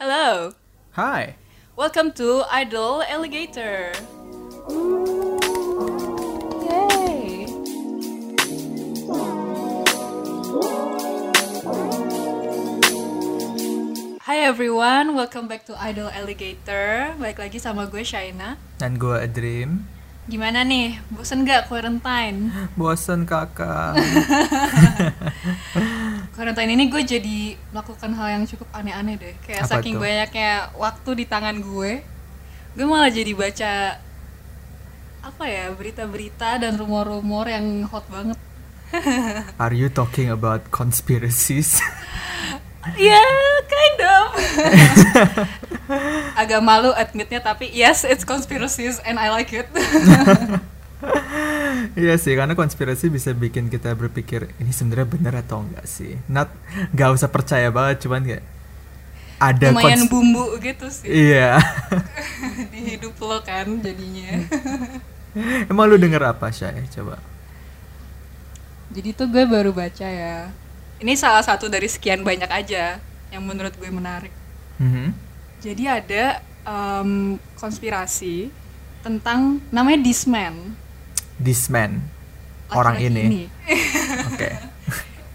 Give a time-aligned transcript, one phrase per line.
[0.00, 0.56] Hello,
[0.96, 1.36] Hi.
[1.76, 3.92] welcome to Idol Alligator.
[6.64, 7.44] Yay!
[14.24, 17.12] Hi everyone, welcome back to Idol Alligator.
[17.20, 18.56] Balik lagi sama gue Shaina.
[18.80, 19.84] Dan gue Dream.
[20.30, 20.94] Gimana nih?
[21.10, 22.54] Bosen gak quarantine?
[22.78, 23.98] Bosen kakak.
[26.38, 29.34] Quarantine ini gue jadi melakukan hal yang cukup aneh-aneh deh.
[29.42, 30.06] Kayak Apa saking tuh?
[30.06, 32.06] banyaknya waktu di tangan gue,
[32.78, 33.72] gue malah jadi baca
[35.20, 38.38] apa ya berita-berita dan rumor-rumor yang hot banget.
[39.62, 41.82] Are you talking about conspiracies?
[42.96, 43.20] Ya,
[43.68, 44.26] kind of.
[46.38, 49.66] Agak malu admitnya tapi yes, it's conspiracies and I like it.
[51.96, 56.20] Iya sih, karena konspirasi bisa bikin kita berpikir ini sebenarnya benar atau enggak sih.
[56.28, 56.52] Not,
[56.92, 58.44] gak usah percaya banget, cuman kayak
[59.40, 61.56] ada Lumayan bumbu gitu sih Iya.
[62.72, 64.44] di hidup lo kan jadinya.
[65.72, 66.84] Emang lu denger apa Syai?
[66.92, 67.16] Coba.
[68.92, 70.52] Jadi tuh gue baru baca ya.
[71.00, 73.00] Ini salah satu dari sekian banyak aja
[73.32, 74.34] yang menurut gue menarik.
[74.76, 75.29] Mhm.
[75.60, 78.48] Jadi ada em, konspirasi
[79.04, 80.72] tentang namanya Disman.
[81.40, 82.04] This man.
[82.72, 83.42] Orang laki-laki ini.
[84.32, 84.50] Oke.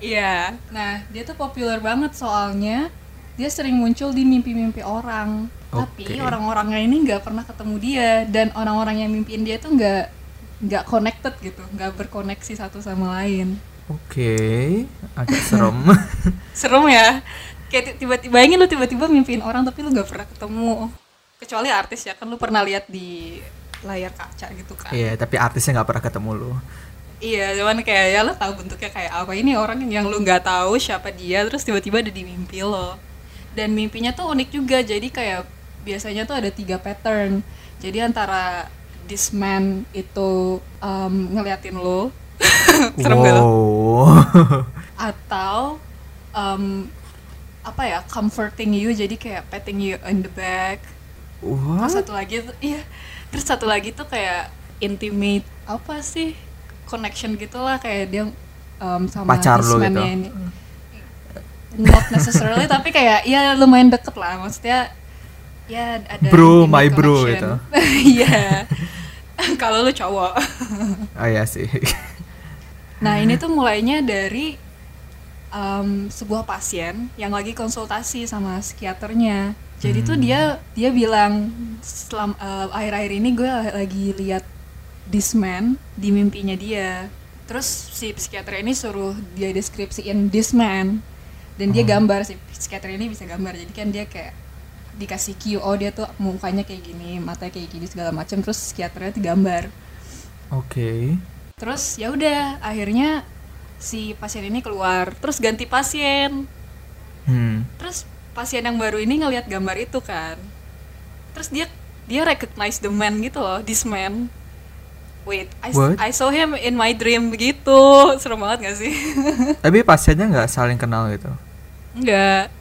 [0.06, 0.54] Iya.
[0.70, 2.94] Nah, dia tuh populer banget soalnya
[3.36, 5.50] dia sering muncul di mimpi-mimpi orang.
[5.72, 6.22] Tapi Oke.
[6.22, 10.14] orang-orangnya ini nggak pernah ketemu dia dan orang-orang yang mimpiin dia tuh nggak
[10.62, 13.58] nggak connected gitu, nggak berkoneksi satu sama lain.
[13.92, 14.86] Oke.
[15.18, 15.78] Agak serem.
[16.60, 17.26] Serem ya.
[17.76, 20.88] Kayak tiba-tiba bayangin lu tiba-tiba mimpiin orang tapi lu nggak pernah ketemu.
[21.36, 23.44] Kecuali artis ya kan lu pernah lihat di
[23.84, 24.96] layar kaca gitu kan.
[24.96, 26.52] Iya, tapi artisnya nggak pernah ketemu lu.
[27.20, 29.32] Iya, cuman kayak ya lo tahu bentuknya kayak apa.
[29.36, 32.96] Ini orang yang lu nggak tahu siapa dia, terus tiba-tiba ada di mimpi lo.
[33.52, 35.44] Dan mimpinya tuh unik juga, jadi kayak
[35.84, 37.44] biasanya tuh ada tiga pattern.
[37.84, 38.72] Jadi antara
[39.08, 42.12] this man itu um, ngeliatin lo,
[43.04, 43.44] serem gak lo?
[43.44, 44.24] wow.
[45.12, 45.80] Atau
[46.36, 46.88] um,
[47.66, 50.86] apa ya, comforting you, jadi kayak patting you on the back.
[51.42, 51.92] Terus What?
[51.92, 52.82] satu lagi tuh, iya.
[53.30, 56.38] Terus satu lagi tuh kayak intimate apa sih
[56.86, 58.24] connection gitulah kayak dia
[58.78, 59.82] um, sama Pacar this gitu?
[59.82, 60.30] ini.
[61.76, 64.94] Not necessarily tapi kayak ya lumayan deket lah maksudnya
[65.66, 67.34] ya ada Bro, my bro connection.
[67.34, 67.52] gitu.
[68.16, 68.70] Iya.
[69.60, 70.34] Kalau lu cowok.
[71.20, 71.68] Oh iya sih.
[73.04, 74.56] Nah ini tuh mulainya dari
[75.56, 79.56] um, sebuah pasien yang lagi konsultasi sama psikiaternya.
[79.80, 80.24] Jadi tuh Hmm.
[80.24, 80.42] dia
[80.76, 84.44] dia bilang selam uh, akhir-akhir ini gue lagi lihat
[85.08, 87.08] this man di mimpinya dia.
[87.48, 91.00] Terus si psikiater ini suruh dia deskripsiin this man
[91.56, 91.88] dan dia Oh.
[91.88, 93.56] gambar si psikiater ini bisa gambar.
[93.56, 94.34] Jadi kan dia kayak
[94.96, 99.12] dikasih cue oh dia tuh mukanya kayak gini, matanya kayak gini segala macam terus psikiaternya
[99.12, 99.64] digambar.
[100.50, 101.20] Oke.
[101.60, 103.24] Terus ya udah akhirnya
[103.78, 106.48] si pasien ini keluar, terus ganti pasien.
[107.26, 107.66] Hmm.
[107.82, 110.38] Terus pasien yang baru ini ngelihat gambar itu kan.
[111.34, 111.66] Terus dia
[112.06, 114.30] dia recognize the man gitu loh, this man.
[115.26, 115.98] Wait, I, What?
[115.98, 117.74] I saw him in my dream begitu.
[118.22, 118.94] Serem banget gak sih?
[119.66, 121.34] Tapi pasiennya nggak saling kenal gitu.
[121.98, 122.54] Enggak.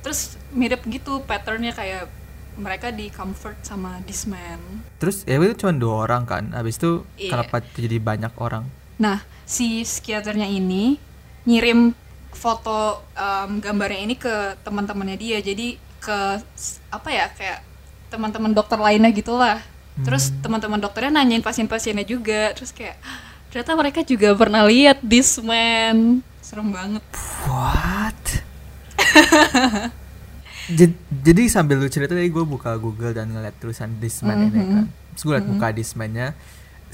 [0.00, 2.08] Terus mirip gitu patternnya kayak
[2.56, 4.56] mereka di comfort sama this man.
[4.96, 6.56] Terus ya itu cuma dua orang kan.
[6.56, 7.36] Habis itu Iya.
[7.36, 8.64] kenapa jadi banyak orang?
[8.96, 10.96] Nah, si psikiaternya ini
[11.44, 11.92] ngirim
[12.32, 15.38] foto em, gambarnya ini ke teman-temannya dia.
[15.40, 16.18] Jadi ke
[16.88, 17.60] apa ya kayak
[18.08, 19.58] teman-teman dokter lainnya gitulah.
[19.96, 22.52] Terus teman-teman dokternya nanyain pasien-pasiennya juga.
[22.52, 26.20] Terus kayak "Ah, ternyata mereka juga pernah lihat this man.
[26.44, 27.02] Serem banget.
[27.48, 28.20] What?
[30.66, 34.84] Jad- jadi sambil lu cerita tadi gue buka Google dan ngeliat tulisan Disman ini kan.
[35.14, 36.34] Terus gue liat muka Disman-nya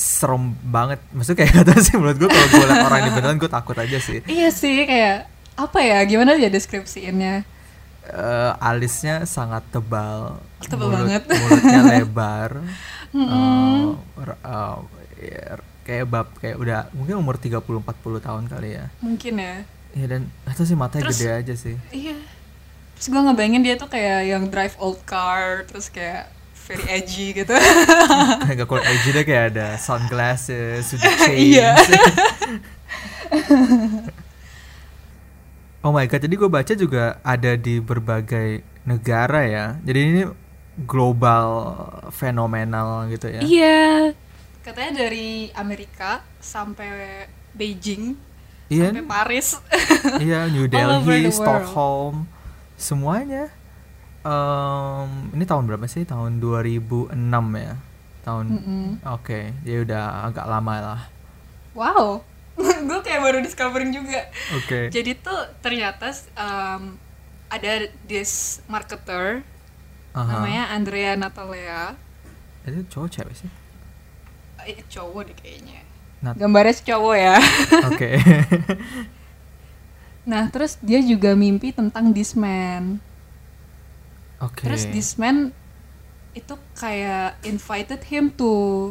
[0.03, 0.99] serem banget.
[1.11, 3.99] Maksudnya kayak kata sih menurut gue kalau gue liat orang ini beneran gue takut aja
[3.99, 4.19] sih.
[4.27, 6.03] Iya sih kayak apa ya?
[6.03, 7.47] Gimana ya deskripsiinnya?
[8.03, 11.23] Eh, alisnya sangat tebal, Tebal banget.
[11.23, 12.51] mulutnya lebar,
[13.15, 13.85] eh,
[14.19, 14.77] r- eh,
[15.23, 17.63] ya, kayak bab kayak udah mungkin umur 30-40
[18.19, 18.91] tahun kali ya.
[18.99, 19.63] Mungkin ya.
[19.93, 21.77] Ya dan atau sih matanya Terus- gede aja sih.
[21.91, 22.19] Iya.
[22.97, 26.27] Terus gue ngebayangin dia tuh kayak yang drive old car, terus kayak
[26.63, 27.53] very edgy gitu.
[28.51, 31.77] Agak cool edgy deh kayak ada sunglasses, sudah Iya.
[31.77, 31.93] chains.
[35.85, 39.65] oh my god, jadi gue baca juga ada di berbagai negara ya.
[39.83, 40.23] Jadi ini
[40.85, 41.75] global
[42.11, 43.41] fenomenal gitu ya.
[43.43, 43.81] Iya.
[44.63, 48.15] Katanya dari Amerika sampai Beijing,
[48.71, 49.59] Iya, sampai Paris.
[50.23, 51.29] iya New Delhi.
[51.29, 52.25] Stockholm,
[52.79, 53.51] semuanya.
[54.23, 56.03] Em, ini tahun berapa sih?
[56.03, 57.15] Tahun 2006
[57.57, 57.75] ya.
[58.23, 58.87] Tahun Mm-mm.
[59.11, 61.03] Oke, dia udah agak lama lah.
[61.75, 62.23] Wow,
[62.89, 64.29] gue kayak baru discovering juga.
[64.55, 64.89] Oke.
[64.89, 66.95] Jadi tuh ternyata um,
[67.49, 67.73] ada
[68.05, 69.43] this marketer
[70.13, 70.29] Aha.
[70.29, 71.97] namanya Andrea Natalea.
[72.63, 73.51] Itu cowok cewek sih?
[74.63, 75.83] Eh, cowok deh kayaknya.
[76.23, 77.37] Nat- Gambarnya cowok ya.
[77.91, 78.11] Oke.
[80.23, 83.03] Nah, terus dia juga mimpi tentang this man.
[84.43, 84.67] Oke.
[84.67, 85.55] Terus this man
[86.35, 88.91] itu kayak invited him to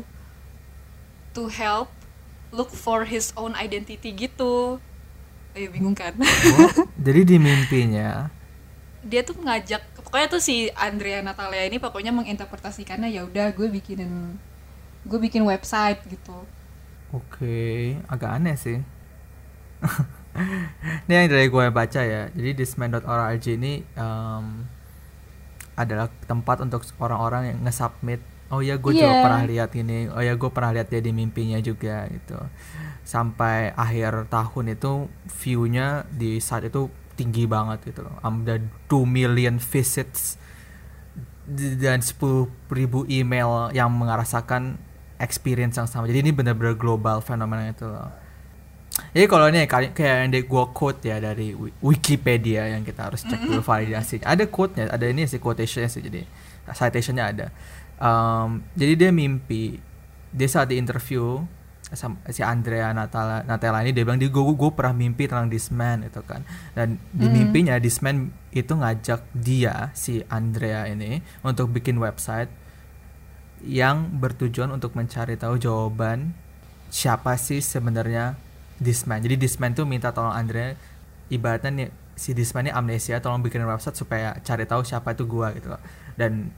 [1.35, 1.91] to help
[2.55, 4.79] look for his own identity gitu.
[5.51, 6.15] Ayo bingung kan?
[6.15, 8.31] Oh, jadi di mimpinya
[9.01, 14.37] dia tuh ngajak pokoknya tuh si Andrea Natalia ini pokoknya menginterpretasikannya ya udah gue bikinin
[15.01, 16.45] gue bikin website gitu.
[17.09, 18.77] Oke, agak aneh sih.
[21.09, 22.29] ini yang dari gue baca ya.
[22.29, 24.69] Jadi thisman.org ini em,
[25.75, 28.21] adalah tempat untuk orang-orang yang nge-submit.
[28.51, 29.23] Oh ya, gue juga Iya.
[29.23, 30.11] pernah lihat ini.
[30.11, 32.35] Oh ya, gue pernah lihat dia di mimpinya juga gitu.
[33.07, 35.07] Sampai akhir tahun itu
[35.39, 38.19] view-nya di saat itu tinggi banget gitu loh.
[38.19, 38.59] Ada
[38.91, 40.35] 2 million visits
[41.79, 44.75] dan 10 ribu email yang merasakan
[45.15, 46.07] experience yang sama.
[46.11, 48.09] Jadi ini benar-benar global fenomena itu loh.
[49.11, 53.27] Jadi kalau ini kayak yang di gua quote ya dari Wi- Wikipedia yang kita harus
[53.27, 54.23] cek dulu validasi.
[54.23, 56.23] Ada quote-nya, ada ini sih quotation sih jadi
[56.71, 57.47] citation-nya ada.
[57.99, 59.77] Um, jadi dia mimpi
[60.31, 61.43] dia saat di interview
[62.31, 66.07] si Andrea Natala Natella ini dia bilang dia gue gue pernah mimpi tentang this man
[66.07, 66.39] itu kan
[66.71, 67.35] dan di Hmm.
[67.35, 72.47] mimpinya this man itu ngajak dia si Andrea ini untuk bikin website
[73.61, 76.31] yang bertujuan untuk mencari tahu jawaban
[76.87, 78.39] siapa sih sebenarnya
[78.81, 79.21] this man.
[79.21, 80.73] Jadi this man tuh minta tolong Andrea
[81.29, 81.87] ibaratnya nih
[82.17, 85.71] si this man ini amnesia tolong bikin website supaya cari tahu siapa itu gua gitu
[85.71, 85.81] loh.
[86.17, 86.49] Dan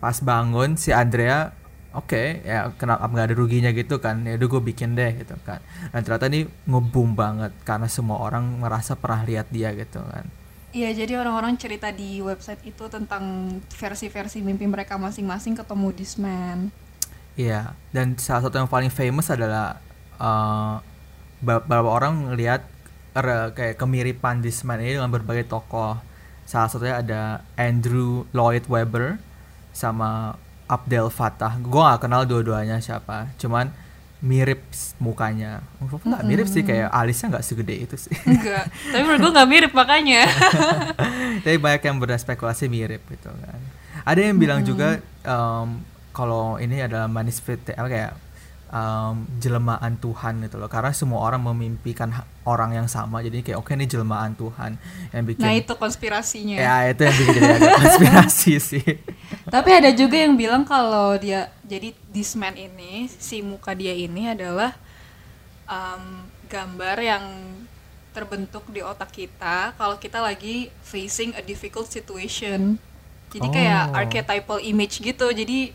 [0.00, 1.54] pas bangun si Andrea
[1.94, 5.60] oke ya kenapa nggak ada ruginya gitu kan ya udah gue bikin deh gitu kan
[5.92, 10.26] dan ternyata ini ngebum banget karena semua orang merasa pernah lihat dia gitu kan
[10.72, 13.20] Iya, jadi orang-orang cerita di website itu tentang
[13.76, 16.72] versi-versi mimpi mereka masing-masing ketemu this man.
[17.36, 19.76] Iya, dan salah satu yang paling famous adalah
[20.16, 20.80] be-
[21.42, 22.62] beberapa orang ngelihat
[23.18, 25.98] er, kayak kemiripan Disman ini dengan berbagai tokoh.
[26.46, 27.22] Salah satunya ada
[27.58, 29.18] Andrew Lloyd Webber
[29.74, 30.38] sama
[30.70, 31.58] Abdel Fattah.
[31.60, 33.68] Gue gak kenal dua-duanya siapa, cuman
[34.22, 34.62] mirip
[35.02, 35.66] mukanya.
[35.82, 38.14] Nggak mirip sih, kayak alisnya nggak segede itu sih.
[38.22, 40.22] Enggak, tapi menurut gue nggak mirip makanya.
[41.44, 43.58] Tapi banyak yang berspekulasi mirip gitu kan.
[44.06, 45.68] Ada yang bilang juga em,
[46.14, 48.12] kalau ini adalah manifest apa kayak
[48.72, 50.66] em, jelmaan Tuhan gitu loh.
[50.66, 52.08] Karena semua orang memimpikan
[52.42, 53.20] orang yang sama.
[53.20, 54.80] Jadi kayak oke ini jelmaan Tuhan
[55.12, 56.56] yang bikin nah itu konspirasinya.
[56.56, 58.86] ya itu yang bikin jadi agak konspirasi sih.
[59.46, 64.32] Tapi ada juga yang bilang kalau dia jadi this man ini si muka dia ini
[64.32, 64.72] adalah
[65.68, 67.24] um, gambar yang
[68.12, 72.76] terbentuk di otak kita kalau kita lagi facing a difficult situation.
[73.32, 73.96] Jadi kayak Oh.
[73.96, 75.32] archetypal image gitu.
[75.32, 75.72] Jadi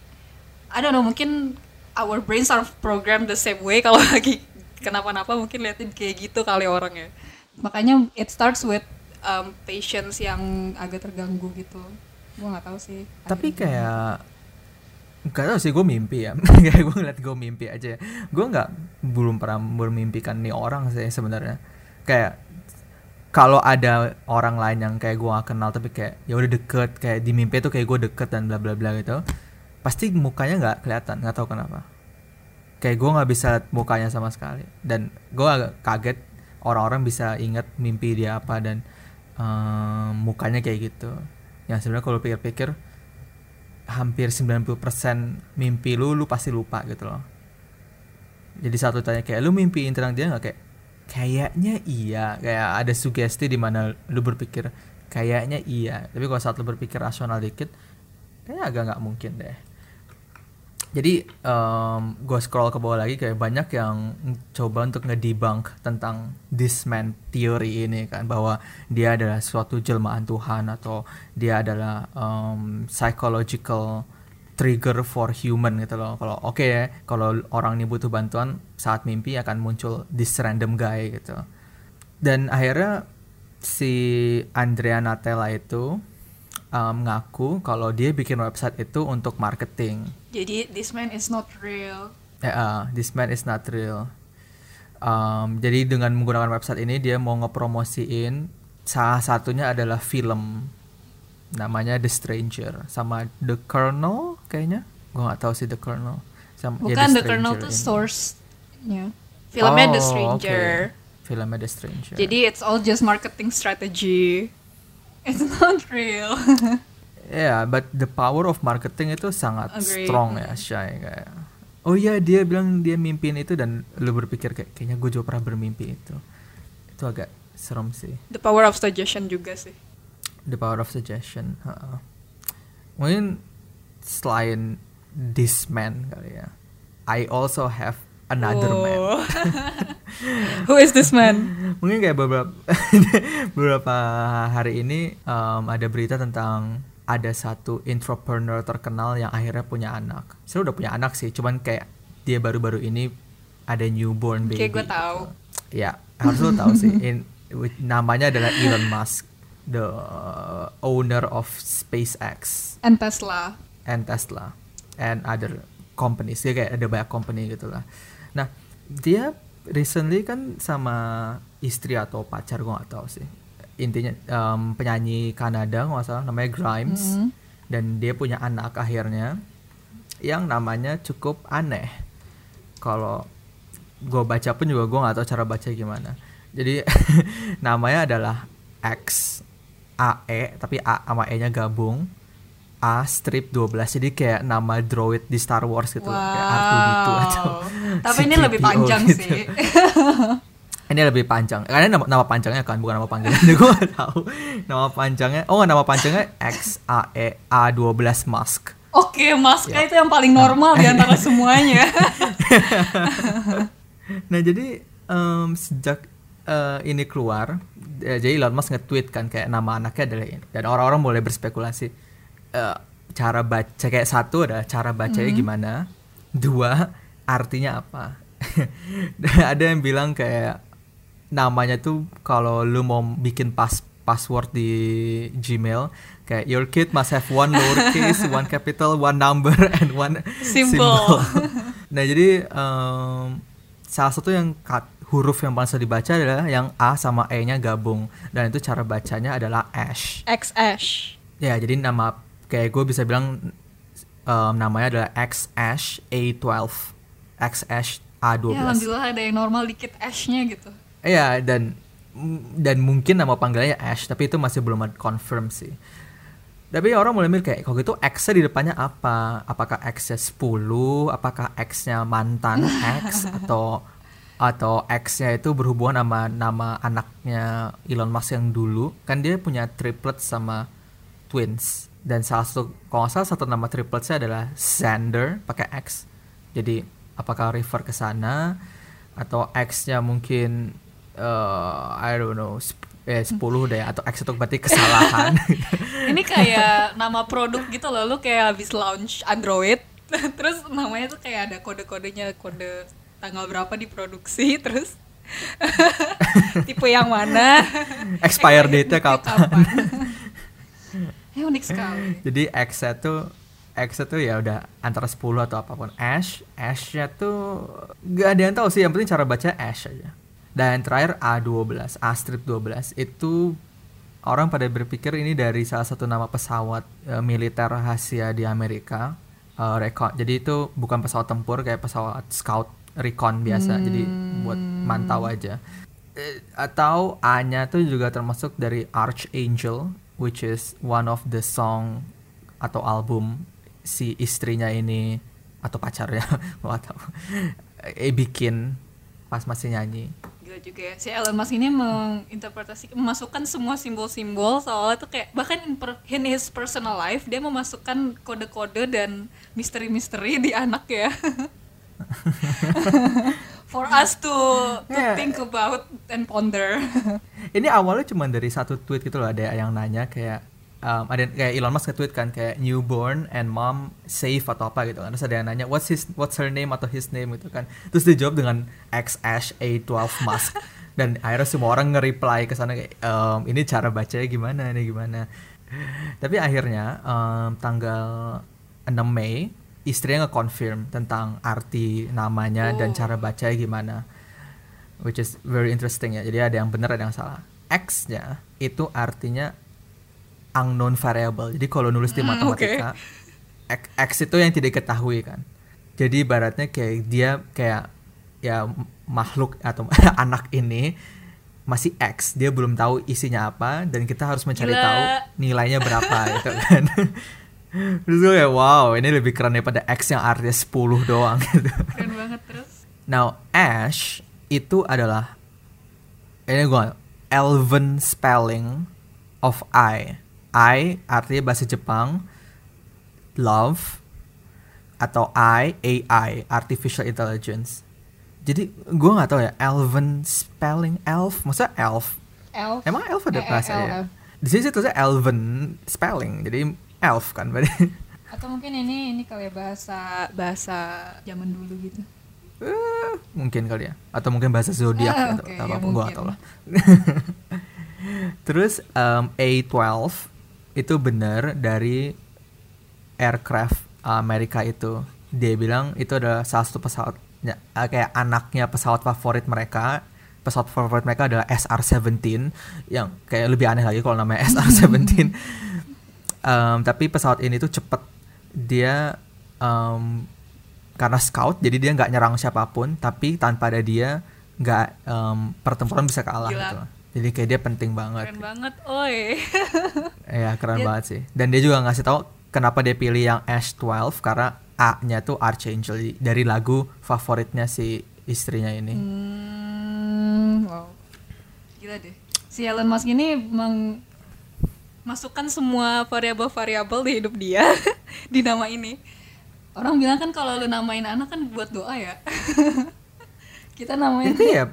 [0.68, 1.58] I don't know mungkin
[1.98, 4.40] our brains are programmed the same way kalau lagi
[4.78, 7.10] kenapa-napa mungkin liatin kayak gitu kali orangnya.
[7.58, 8.86] Makanya it starts with
[9.26, 11.82] um, patience yang agak terganggu gitu.
[12.38, 13.10] Gue nggak tahu sih.
[13.26, 14.22] Tapi kayak
[15.28, 16.32] nggak tahu sih gue mimpi ya
[16.64, 18.00] kayak gue ngeliat gue mimpi aja
[18.32, 18.70] gue nggak
[19.04, 21.60] belum pernah bermimpikan nih orang sih sebenarnya
[22.08, 22.40] kayak
[23.36, 27.20] kalau ada orang lain yang kayak gue gak kenal tapi kayak ya udah deket kayak
[27.22, 29.20] di mimpi tuh kayak gue deket dan bla bla bla gitu
[29.86, 31.86] pasti mukanya nggak kelihatan nggak tahu kenapa.
[32.78, 34.66] Kayak gue nggak bisa mukanya sama sekali.
[34.86, 36.18] Dan gue agak kaget
[36.62, 38.86] orang-orang bisa ingat mimpi dia apa dan
[39.38, 41.12] em, mukanya kayak gitu.
[41.72, 42.70] Yang sebenarnya kalau pikir-pikir
[43.88, 44.68] hampir 90%
[45.56, 47.24] mimpi lu lu pasti lupa gitu loh.
[48.58, 50.44] Jadi satu tanya kayak lu mimpiin tentang dia nggak?
[50.44, 50.60] Kayak
[51.08, 52.26] kayaknya iya.
[52.42, 54.70] Kayak ada sugesti di mana lu berpikir
[55.08, 56.12] kayaknya iya.
[56.12, 57.72] Tapi kalau saat lu berpikir rasional dikit
[58.48, 59.58] kayaknya agak nggak mungkin deh
[60.96, 61.28] jadi
[62.24, 64.16] gue scroll ke bawah lagi kayak banyak yang
[64.56, 70.72] coba untuk ngedebunk tentang this man theory ini kan bahwa dia adalah suatu jelmaan Tuhan
[70.72, 71.04] atau
[71.36, 74.08] dia adalah um, psychological
[74.58, 76.18] trigger for human gitu loh.
[76.18, 81.14] Kalau oke ya, kalau orang ini butuh bantuan saat mimpi akan muncul this random guy
[81.14, 81.38] gitu.
[82.18, 83.06] Dan akhirnya
[83.62, 83.94] si
[84.58, 86.02] Andrea Natella itu
[86.74, 90.10] um, ngaku kalau dia bikin website itu untuk marketing.
[90.38, 92.14] Jadi this man is not real.
[92.46, 94.06] Ya, ah, this man is not real.
[95.02, 98.50] Um, jadi dengan menggunakan website ini dia mau ngepromosiin
[98.82, 100.70] salah satunya adalah film
[101.54, 106.18] namanya The Stranger sama The Colonel kayaknya gue nggak tahu sih The Colonel
[106.58, 109.14] sama ya, Bukan The Colonel tuh source-nya.
[109.54, 110.66] Filmnya The Oh, Stranger.
[110.92, 111.26] oke.
[111.30, 114.50] filmnya The Stranger Jadi it's all just marketing strategy.
[115.28, 116.34] It's not real.
[117.28, 120.08] Yeah, but the power of marketing itu sangat Agreed.
[120.08, 121.28] strong ya, Shay kayak.
[121.84, 125.44] Oh iya, dia bilang dia mimpiin itu dan lu berpikir kayak kayaknya gue juga pernah
[125.44, 126.16] bermimpi itu.
[126.92, 128.16] Itu agak serem sih.
[128.32, 129.76] The power of suggestion juga sih.
[130.48, 131.60] The power of suggestion.
[131.64, 132.00] ha-ha.
[132.96, 133.40] Mungkin
[134.00, 134.80] selain
[135.12, 136.52] this man kali ya.
[137.08, 139.00] I also have another man.
[139.00, 139.24] Oh.
[140.68, 141.56] Who is this man?
[141.84, 142.52] Mungkin kayak beberapa
[143.56, 143.96] beberapa
[144.52, 150.36] hari ini em, ada berita tentang ada satu entrepreneur terkenal yang akhirnya punya anak.
[150.44, 151.88] Saya udah punya anak sih, cuman kayak
[152.28, 153.08] dia baru-baru ini
[153.64, 154.60] ada newborn baby.
[154.68, 155.18] Kayak gue tahu.
[155.32, 155.88] gitu.
[155.88, 156.92] Ya, harus lo tahu sih.
[157.00, 157.24] In,
[157.80, 159.24] namanya adalah Elon Musk,
[159.68, 159.84] the
[160.80, 163.60] owner of SpaceX And Tesla.
[163.84, 164.56] and Tesla
[164.96, 165.60] and other
[166.00, 167.84] companies dia kayak ada banyak company gitu lah
[168.32, 168.48] nah
[168.88, 169.36] dia
[169.68, 170.96] recently kan sama
[171.60, 173.28] istri atau pacar gue gak tahu sih
[173.78, 177.28] intinya em, penyanyi Kanada nggak salah namanya Grimes Mhm.
[177.68, 179.38] dan dia punya anak akhirnya
[180.18, 181.86] yang namanya cukup aneh
[182.76, 183.22] kalau
[184.00, 186.18] gue baca pun juga gue nggak tahu cara baca gimana
[186.50, 186.82] jadi
[187.66, 188.38] namanya adalah
[188.80, 189.42] X
[189.96, 192.06] AE tapi A sama E nya gabung
[192.78, 197.52] A strip 12 jadi kayak nama droid di Star Wars gitu kayak R2D2 atau
[198.06, 199.18] Tapi ini lebih C-3PO panjang gitu.
[199.18, 199.42] sih.
[200.88, 201.68] ini lebih panjang.
[201.68, 203.40] Karena nama, nama panjangnya kan bukan nama panggilan.
[203.60, 204.20] Gue gak tahu.
[204.66, 209.86] Nama panjangnya oh nama panjangnya X A E A12 Musk Oke, Maska Ya.
[209.86, 211.86] itu yang paling normal di antara semuanya.
[214.32, 216.08] nah jadi em, sejak
[216.48, 217.62] eh, ini keluar
[218.02, 220.46] eh, jadi Elon Musk nge-tweet kan kayak nama anaknya adalah ini.
[220.50, 221.88] Dan orang-orang mulai berspekulasi
[222.56, 222.78] eh,
[223.14, 225.72] cara baca kayak satu adalah cara bacanya gimana
[226.34, 226.90] dua
[227.28, 228.18] artinya apa.
[229.54, 230.64] Ada yang bilang kayak
[231.28, 234.70] namanya tuh kalau lu mau bikin pas password di
[235.36, 235.92] Gmail
[236.24, 240.80] kayak your kid must have one lowercase, one capital, one number and one Symbol.
[240.80, 241.20] symbol.
[241.94, 243.44] nah jadi em,
[243.84, 248.12] salah satu yang kat- huruf yang paling susah dibaca adalah yang A sama E-nya gabung
[248.32, 250.24] dan itu cara bacanya adalah Ash.
[250.24, 251.16] X Ash.
[251.40, 253.52] Ya jadi nama kayak gue bisa bilang
[254.24, 256.72] em, namanya adalah X Ash A12,
[257.40, 258.52] X Ash A12.
[258.52, 260.72] Ya, alhamdulillah ada yang normal dikit Ash-nya gitu.
[261.06, 261.78] Iya dan
[262.58, 265.74] dan mungkin nama panggilannya Ash tapi itu masih belum confirm sih.
[266.68, 269.40] Tapi orang mulai mikir kayak kalau gitu X-nya di depannya apa?
[269.48, 271.16] Apakah X-nya 10?
[271.16, 272.68] Apakah X-nya mantan
[273.08, 273.88] X atau
[274.36, 278.92] atau X-nya itu berhubungan sama nama anaknya Elon Musk yang dulu?
[279.08, 280.68] Kan dia punya triplet sama
[281.32, 286.04] twins dan salah satu kalau nggak salah satu nama tripletsnya adalah Xander pakai X.
[286.52, 286.84] Jadi
[287.16, 288.60] apakah refer ke sana
[289.16, 290.76] atau X-nya mungkin
[291.18, 292.62] eh I don't know
[293.08, 293.40] eh 10
[293.72, 295.32] deh atau X itu berarti kesalahan.
[296.12, 299.80] Ini kayak nama produk gitu loh, lu kayak habis launch Android,
[300.38, 302.84] terus namanya tuh kayak ada kode-kodenya, kode
[303.24, 305.00] tanggal berapa diproduksi, terus
[306.68, 307.64] tipe yang mana,
[308.24, 309.40] Expire date-nya kapan?
[311.36, 312.08] Ya unik sekali.
[312.24, 313.28] Jadi X itu
[313.78, 315.94] X itu ya udah antara 10 atau apa pun.
[316.02, 317.62] Ash, Ash-nya tuh
[318.02, 320.12] gak ada yang tahu sih, yang penting cara baca Ash aja.
[320.58, 323.54] Dan terakhir A12, A strip 12 itu
[324.26, 329.14] orang pada berpikir ini dari salah satu nama pesawat eh, militer rahasia di Amerika.
[329.58, 330.18] eh, recon.
[330.18, 333.78] Jadi itu bukan pesawat tempur kayak pesawat scout recon biasa.
[333.86, 334.02] Jadi
[334.42, 335.62] buat mantau aja.
[336.18, 342.02] Eh, atau A-nya tuh juga termasuk dari Archangel which is one of the song
[342.58, 343.46] atau album
[343.86, 345.22] si istrinya ini
[345.62, 346.26] atau pacarnya
[346.86, 347.00] tahu
[347.86, 348.74] eh bikin
[349.30, 350.10] pas masih nyanyi
[350.48, 350.94] Gila juga ya.
[350.96, 356.24] Si Elon Musk ini menginterpretasi memasukkan semua simbol-simbol soalnya tuh kayak bahkan in, per- in
[356.24, 361.12] his personal life dia memasukkan kode-kode dan misteri-misteri di anak ya.
[363.68, 364.32] For us to,
[364.88, 365.20] to Yeah.
[365.20, 366.80] think about and ponder.
[367.52, 370.40] ini awalnya cuma dari satu tweet gitu loh ada yang nanya kayak
[370.82, 375.02] um, ada kayak Elon Musk nge-tweet kan kayak newborn and mom safe atau apa gitu
[375.02, 377.66] kan terus ada yang nanya what's his what's her name atau his name gitu kan
[377.90, 380.58] terus dia jawab dengan X Ash A12 Musk
[381.00, 385.30] dan akhirnya semua orang nge-reply ke sana kayak um, ini cara bacanya gimana ini gimana
[386.24, 388.06] tapi akhirnya um, tanggal
[388.88, 389.52] 6 Mei
[389.88, 392.96] istrinya nge-confirm tentang arti namanya dan Oh.
[392.96, 393.96] cara bacanya gimana
[395.04, 396.26] which is very interesting ya.
[396.26, 397.46] Jadi ada yang benar ada yang salah.
[397.70, 399.54] X-nya itu artinya
[400.58, 401.54] unknown variable.
[401.54, 402.98] Jadi kalau nulis di Hmm, matematika,
[403.70, 405.46] X, X itu yang tidak diketahui kan.
[405.94, 407.94] Jadi ibaratnya kayak dia kayak
[408.42, 408.66] ya
[409.06, 409.86] makhluk atau
[410.24, 410.98] anak ini
[411.68, 414.82] masih X, dia belum tahu isinya apa dan kita harus mencari Gila.
[414.88, 415.02] tahu
[415.36, 416.84] nilainya berapa gitu kan.
[418.08, 421.68] Terus gue kayak wow, ini lebih keren daripada X yang artinya 10 doang gitu.
[421.68, 422.88] Keren banget terus.
[423.04, 425.36] Now Ash itu adalah
[426.48, 426.84] ini gue
[427.28, 428.88] Elven spelling
[429.44, 430.24] of I.
[430.50, 432.24] I artinya bahasa Jepang
[433.36, 434.00] love
[434.98, 437.86] atau I AI artificial intelligence.
[438.42, 442.16] Jadi gue nggak tahu ya Elven spelling elf maksudnya elf
[442.50, 442.82] Elf.
[442.84, 444.08] emang elf ada Eh, eh, bahasa ya?
[444.38, 445.40] Di sini tulisnya Elven
[445.84, 446.60] spelling jadi
[447.00, 447.92] elf kan berarti.
[448.34, 450.00] Atau mungkin ini ini kali ya bahasa
[450.32, 450.78] bahasa
[451.22, 452.02] zaman dulu gitu.
[452.58, 456.02] Eh, mungkin kali ya atau mungkin bahasa zodiak Ah, atau oke, apa ya gue mungkin.
[456.02, 456.38] gak tau lah
[458.48, 460.10] terus em, A12
[460.78, 462.14] itu benar dari
[463.18, 465.02] aircraft Amerika itu.
[465.34, 470.06] Dia bilang itu adalah salah satu pesawatnya eh, kayak anaknya pesawat favorit mereka.
[470.46, 472.54] Pesawat favorit mereka adalah SR-17
[472.94, 475.34] yang kayak lebih aneh lagi kalau namanya SR-17
[476.48, 478.00] Em, tapi pesawat ini tuh cepet.
[478.56, 479.20] Dia
[479.60, 480.24] em,
[480.96, 484.24] karena scout jadi dia nggak nyerang siapa pun tapi tanpa ada dia
[484.58, 486.62] nggak em, pertempuran bisa kalah Gila.
[486.64, 486.78] gitu
[487.18, 489.42] jadi kayak dia penting banget Keren banget, oi.
[490.46, 493.74] ya keren Dia- banget sih dan dia juga ngasih tahu kenapa dia pilih yang Ash
[493.74, 494.48] 12 karena
[494.78, 500.86] A-nya tuh Archangel dari lagu favoritnya si istrinya ini Hmm, wow.
[501.78, 502.14] Gila deh.
[502.48, 504.02] Si Elon Musk ini meng
[505.02, 507.64] masukkan semua variabel-variabel di hidup dia
[508.34, 509.00] di nama ini.
[509.72, 512.18] Orang bilang kan kalau lu namain anak kan buat doa ya.
[513.78, 514.66] Kita namain Tapi ya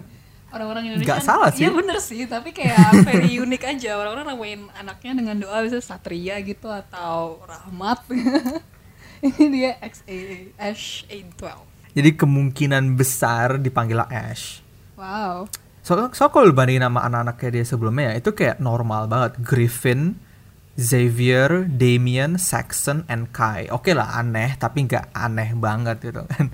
[0.55, 1.67] orang-orang Indonesia Nggak kan- salah sih.
[1.67, 3.99] Iya bener sih, tapi kayak very unik aja.
[3.99, 8.07] Orang-orang namain anaknya dengan doa bisa Satria gitu atau Rahmat.
[9.27, 11.43] ini dia XA Ash A12.
[11.95, 14.61] jadi kemungkinan besar dipanggil Ash
[14.95, 15.49] Wow.
[15.81, 19.37] So, so kalau lu bandingin sama anak-anaknya dia sebelumnya ya, itu kayak normal banget.
[19.41, 20.17] Griffin,
[20.79, 23.69] Xavier, Damien, Saxon, and Kai.
[23.69, 26.49] Oke lah aneh, tapi nggak aneh banget gitu kan.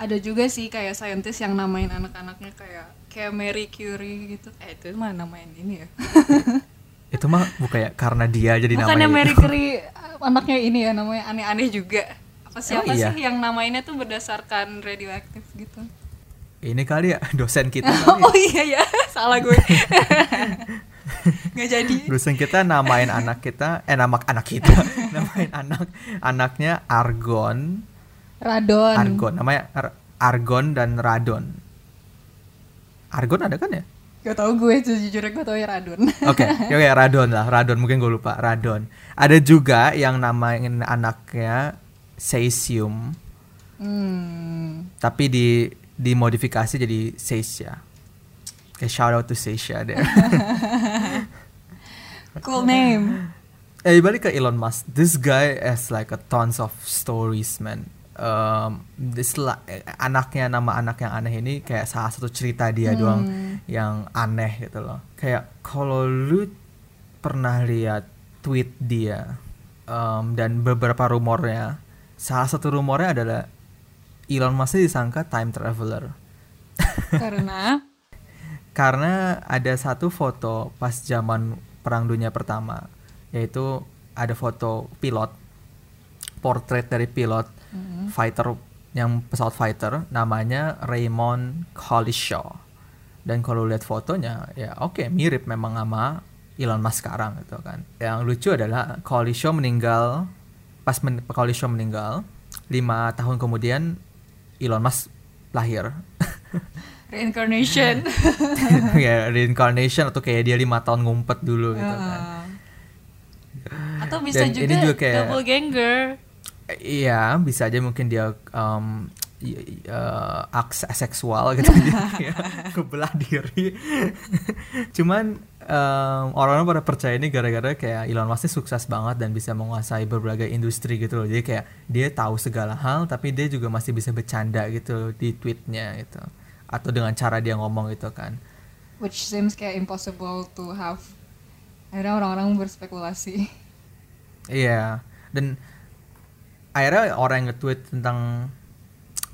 [0.00, 4.48] Ada juga sih kayak saintis yang namain anak-anaknya kayak kayak Mary Curie gitu.
[4.62, 5.86] Eh itu mah namain ini ya.
[7.14, 9.42] itu mah bukan ya karena dia jadi Bukannya namanya Mary gitu.
[9.42, 9.72] Curie
[10.22, 12.02] anaknya ini ya namanya aneh-aneh juga.
[12.46, 13.10] Apa siapa Emang iya?
[13.10, 15.82] sih yang namainnya tuh berdasarkan radioaktif gitu?
[16.60, 17.90] Ini kali ya dosen kita.
[18.06, 18.62] oh kali ya.
[18.62, 18.82] iya ya,
[19.16, 19.58] salah gue.
[21.56, 21.96] Nggak jadi.
[22.06, 24.70] Dosen kita namain anak kita, eh nama anak kita,
[25.14, 25.88] namain anak
[26.20, 27.82] anaknya Argon,
[28.38, 28.96] Radon.
[28.96, 31.69] Argon, namanya Ar- Argon dan Radon.
[33.10, 33.82] Argon ada kan ya?
[34.20, 36.00] Gak tau gue sejujurnya gue tau ya Radon.
[36.28, 36.44] Oke,
[36.76, 38.84] oke Radon lah, Radon mungkin gue lupa Radon.
[39.16, 41.80] Ada juga yang namain anaknya
[42.20, 43.16] Cesium,
[43.80, 45.00] hmm.
[45.00, 45.48] tapi di
[45.96, 47.80] dimodifikasi jadi Seisha.
[48.76, 49.96] Oke, shout out to Seisha deh.
[52.46, 53.34] Cool name.
[53.82, 57.90] eh balik ke Elon Musk, this guy has like a tons of stories man.
[58.20, 59.32] Um, this
[59.96, 63.24] anaknya nama anak yang aneh ini kayak salah satu cerita dia doang
[63.64, 65.00] yang aneh gitu loh.
[65.16, 66.44] Kayak kalau lu
[67.24, 68.04] pernah lihat
[68.44, 69.40] tweet dia
[69.88, 71.80] um, dan beberapa rumornya,
[72.20, 73.42] salah satu rumornya adalah
[74.30, 76.12] Elon Musk disangka time traveler.
[77.10, 77.80] Karena?
[78.78, 82.86] Karena ada satu foto pas zaman Perang Dunia Pertama,
[83.34, 83.82] yaitu
[84.14, 85.34] ada foto pilot,
[86.38, 87.59] portrait dari pilot
[88.10, 88.58] fighter
[88.90, 92.58] yang pesawat fighter, namanya Raymond Collishaw.
[93.22, 96.24] Dan kalau lihat fotonya, ya oke mirip memang sama
[96.58, 97.86] Elon Musk sekarang gitu kan.
[98.02, 100.26] Yang lucu adalah Collishaw meninggal
[100.82, 102.26] pas men Collishaw meninggal
[102.66, 103.96] lima tahun kemudian
[104.58, 105.08] Elon Musk
[105.54, 105.94] lahir.
[107.14, 108.02] reincarnation.
[109.04, 112.20] ya reincarnation atau kayak dia lima tahun ngumpet dulu gitu kan.
[112.20, 112.44] Ah.
[114.02, 115.98] Atau bisa Dan juga, ini juga kayak- double ganger.
[116.78, 119.10] Iya, bisa aja mungkin dia um,
[119.42, 122.36] eh, aks seksual gitu dia
[122.76, 123.74] kebelah diri.
[124.94, 129.56] Cuman em, orang-orang pada percaya ini gara-gara kayak Elon Musk ini sukses banget dan bisa
[129.56, 131.26] menguasai berbagai industri gitu loh.
[131.26, 135.96] Jadi kayak dia tahu segala hal tapi dia juga masih bisa bercanda gitu di tweetnya
[135.98, 136.20] gitu.
[136.70, 138.36] Atau dengan cara dia ngomong gitu kan.
[139.00, 141.00] Which seems kayak impossible to have.
[141.90, 143.50] Akhirnya orang-orang berspekulasi.
[144.46, 145.02] Iya,
[145.34, 145.58] dan
[146.70, 148.48] akhirnya orang yang nge-tweet tentang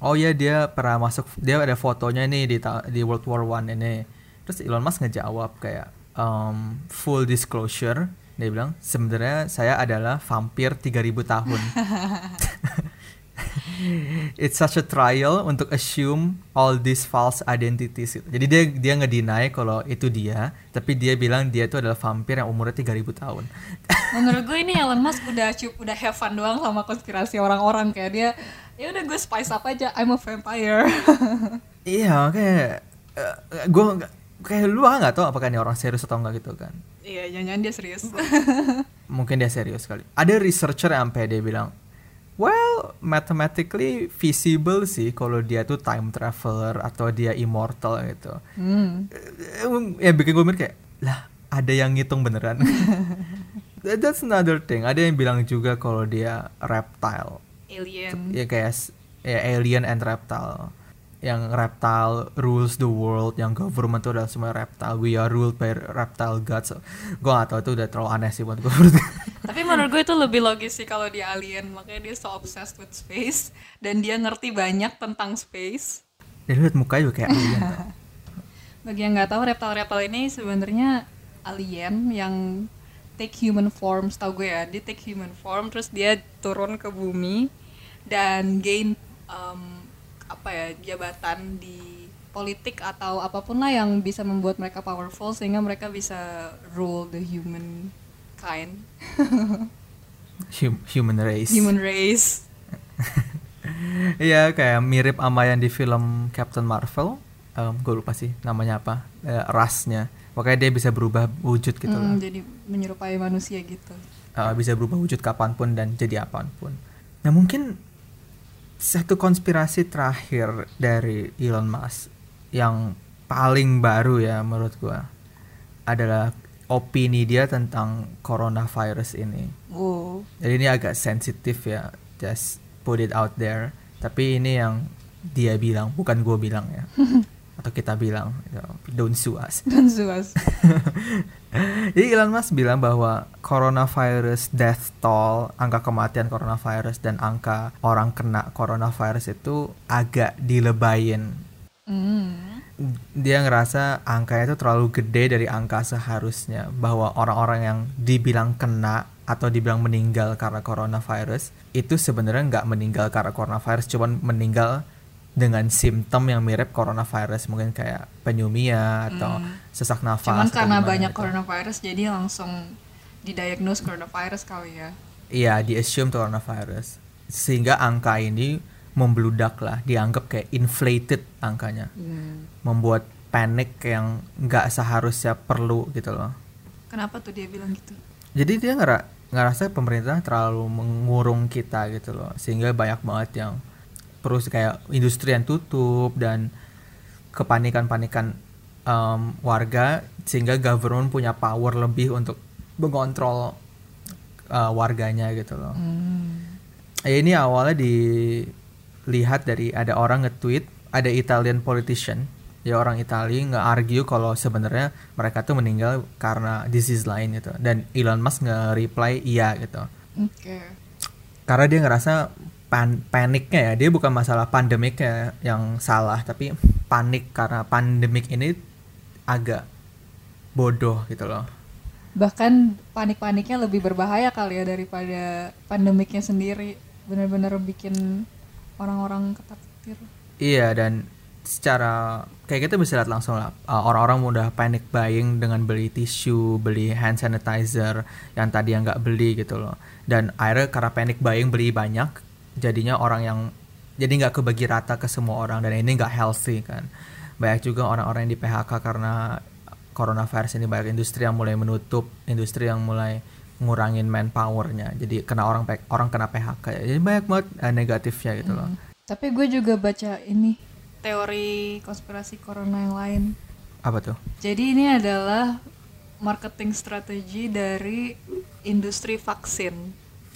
[0.05, 2.59] oh ya dia pernah masuk dia ada fotonya nih di
[2.93, 4.05] di World War One ini.
[4.47, 11.25] Terus Elon Musk ngejawab kayak um, full disclosure, Dia bilang, sebenarnya saya adalah vampir 3000
[11.25, 11.61] tahun.
[14.41, 18.17] It's such a trial untuk assume all these false identities.
[18.17, 22.49] Jadi dia dia ngedeny kalau itu dia, tapi dia bilang dia itu adalah vampir yang
[22.49, 23.45] umurnya 3000 tahun.
[24.17, 28.11] Menurut gue ini Elon Musk udah cukup udah have fun doang sama konspirasi orang-orang kayak
[28.13, 28.29] dia
[28.81, 30.89] ya udah gue spice up aja I'm a vampire.
[31.99, 32.85] iya, kayak
[33.17, 33.37] uh,
[33.69, 33.85] gue
[34.45, 36.73] kayak lu nggak tahu apakah ini orang serius atau enggak gitu kan.
[37.07, 38.03] Iya, jangan-jangan dia serius.
[39.07, 40.03] Mungkin dia serius kali.
[40.19, 41.71] Ada researcher yang sampai dia bilang,
[42.37, 48.37] well, mathematically feasible sih kalau dia tuh time traveler atau dia immortal gitu.
[49.09, 49.67] Eh,
[50.01, 51.19] ya bikin gue mikir kayak lah
[51.49, 52.61] ada yang ngitung beneran.
[53.85, 54.83] That- that's another thing.
[54.83, 57.39] Ada yang bilang juga kalau dia reptile.
[57.67, 58.31] Alien.
[58.31, 58.73] ya kayak
[59.21, 60.71] ya alien and reptile
[61.25, 65.01] yang reptile rules the world yang government tuh udah semua reptile.
[65.01, 66.77] We are ruled by reptile gods.
[67.25, 68.71] Gue gak tau itu udah terlalu aneh sih buat gue
[69.49, 72.93] Tapi menurut gue itu lebih logis sih kalau dia alien, makanya dia so obsessed with
[72.93, 73.55] space.
[73.81, 76.05] Dan dia ngerti banyak tentang space.
[76.47, 77.87] dan lihat mukanya juga kayak alien tau.
[78.87, 80.89] Bagi yang nggak tahu reptile-reptile ini sebenarnya
[81.43, 82.35] alien yang
[83.17, 87.51] take human form, setahu gue ya, dia take human form terus dia turun ke bumi
[88.07, 88.95] dan gain
[89.27, 89.76] um,
[90.27, 95.65] apa ya jabatan di politik atau apa pun lah yang bisa membuat mereka powerful sehingga
[95.65, 97.89] mereka bisa rule the human
[98.37, 98.85] kind,
[100.61, 102.45] Hum- human race human race.
[104.17, 107.19] Iya kayak mirip sama yang di film Captain Marvel.
[107.57, 109.03] gue lupa sih namanya apa.
[109.25, 110.13] Eh, rasnya.
[110.37, 112.15] Makanya dia bisa berubah wujud gitu loh.
[112.15, 113.95] Hmm, jadi menyerupai manusia gitu.
[114.37, 116.77] Eh, bisa berubah wujud kapan pun dan jadi apa pun.
[117.25, 117.81] Nah mungkin
[118.77, 122.13] satu konspirasi terakhir dari Elon Musk
[122.53, 122.95] yang
[123.27, 125.09] paling baru ya menurut gua
[125.87, 126.35] adalah
[126.67, 129.47] opini dia tentang coronavirus ini.
[129.71, 130.27] Wow.
[130.43, 133.71] Jadi ini agak sensitif ya, just put it out there.
[134.03, 134.91] Tapi ini yang
[135.23, 136.85] dia bilang, bukan gue bilang ya,
[137.57, 139.65] atau kita bilang, know, don't sue us.
[139.71, 140.37] Dan suas.
[141.97, 148.53] Jadi Elon Musk bilang bahwa coronavirus death toll, angka kematian coronavirus dan angka orang kena
[148.53, 151.33] coronavirus itu agak dilebayin.
[151.89, 152.61] Hmm.
[153.17, 159.49] Dia ngerasa angkanya itu terlalu gede dari angka seharusnya bahwa orang-orang yang dibilang kena atau
[159.49, 164.85] dibilang meninggal karena coronavirus itu sebenarnya nggak meninggal karena coronavirus, cuman meninggal
[165.37, 170.33] dengan simptom yang mirip coronavirus mungkin kayak pneumonia atau sesak nafas.
[170.33, 170.49] Hmm.
[170.49, 171.21] Cuman karena banyak gitu.
[171.21, 172.73] coronavirus jadi langsung
[173.21, 174.91] didiagnose coronavirus kali ya.
[175.29, 176.97] Iya, di assume coronavirus.
[177.29, 178.65] Sehingga angka ini
[178.97, 181.93] membludak lah, dianggap kayak inflated angkanya.
[182.65, 186.33] Membuat panik yang nggak seharusnya perlu gitu loh.
[186.89, 187.93] Kenapa tuh dia bilang gitu?
[188.33, 192.33] Jadi dia ngera ngerasa pemerintah terlalu mengurung kita gitu loh.
[192.41, 193.61] Sehingga banyak banget yang
[194.27, 196.51] perlu kayak industri yang tutup dan
[197.31, 198.35] kepanikan-panikan
[198.83, 202.35] em, warga sehingga government punya power lebih untuk
[202.83, 203.55] mengontrol
[204.51, 205.79] eh, warganya gitu loh.
[207.07, 212.27] Eh, ini awalnya dilihat dari ada orang nge-tweet, ada Italian politician,
[212.67, 217.55] ya orang Italia nge-argue kalau sebenarnya mereka tuh meninggal karena disease lain gitu.
[217.63, 219.87] Dan Elon Musk nge-reply iya gitu.
[220.19, 220.59] Oke.
[221.47, 222.35] Karena dia ngerasa
[222.67, 226.51] pan paniknya ya, dia bukan masalah pandemiknya yang salah, tapi
[226.91, 228.55] panik karena pandemik ini
[229.27, 229.67] agak
[230.57, 231.45] bodoh gitu loh.
[232.17, 236.81] Bahkan panik-paniknya lebih berbahaya kali ya daripada pandemiknya sendiri.
[237.05, 238.25] Benar-benar bikin
[238.81, 239.97] orang-orang ketakutir.
[240.41, 241.05] Iya dan
[241.47, 246.59] secara kayak kita bisa lihat langsung lah uh, orang-orang udah panic buying dengan beli tisu,
[246.59, 248.03] beli hand sanitizer
[248.35, 249.79] yang tadi yang nggak beli gitu loh.
[250.09, 252.11] Dan akhirnya karena panic buying beli banyak,
[252.57, 253.39] jadinya orang yang
[253.97, 256.85] jadi nggak kebagi rata ke semua orang dan ini nggak healthy kan.
[257.37, 259.41] Banyak juga orang-orang yang di PHK karena
[259.97, 263.25] coronavirus ini banyak industri yang mulai menutup, industri yang mulai
[263.61, 264.93] ngurangin manpowernya.
[265.01, 266.83] Jadi kena orang orang kena PHK ya.
[266.93, 268.69] Jadi banyak banget uh, negatifnya gitu loh.
[269.09, 270.61] Tapi gue juga baca ini
[271.01, 273.23] teori konspirasi corona yang lain.
[273.81, 274.17] Apa tuh?
[274.45, 275.57] Jadi ini adalah
[276.21, 278.13] marketing strategi dari
[278.69, 279.73] industri vaksin.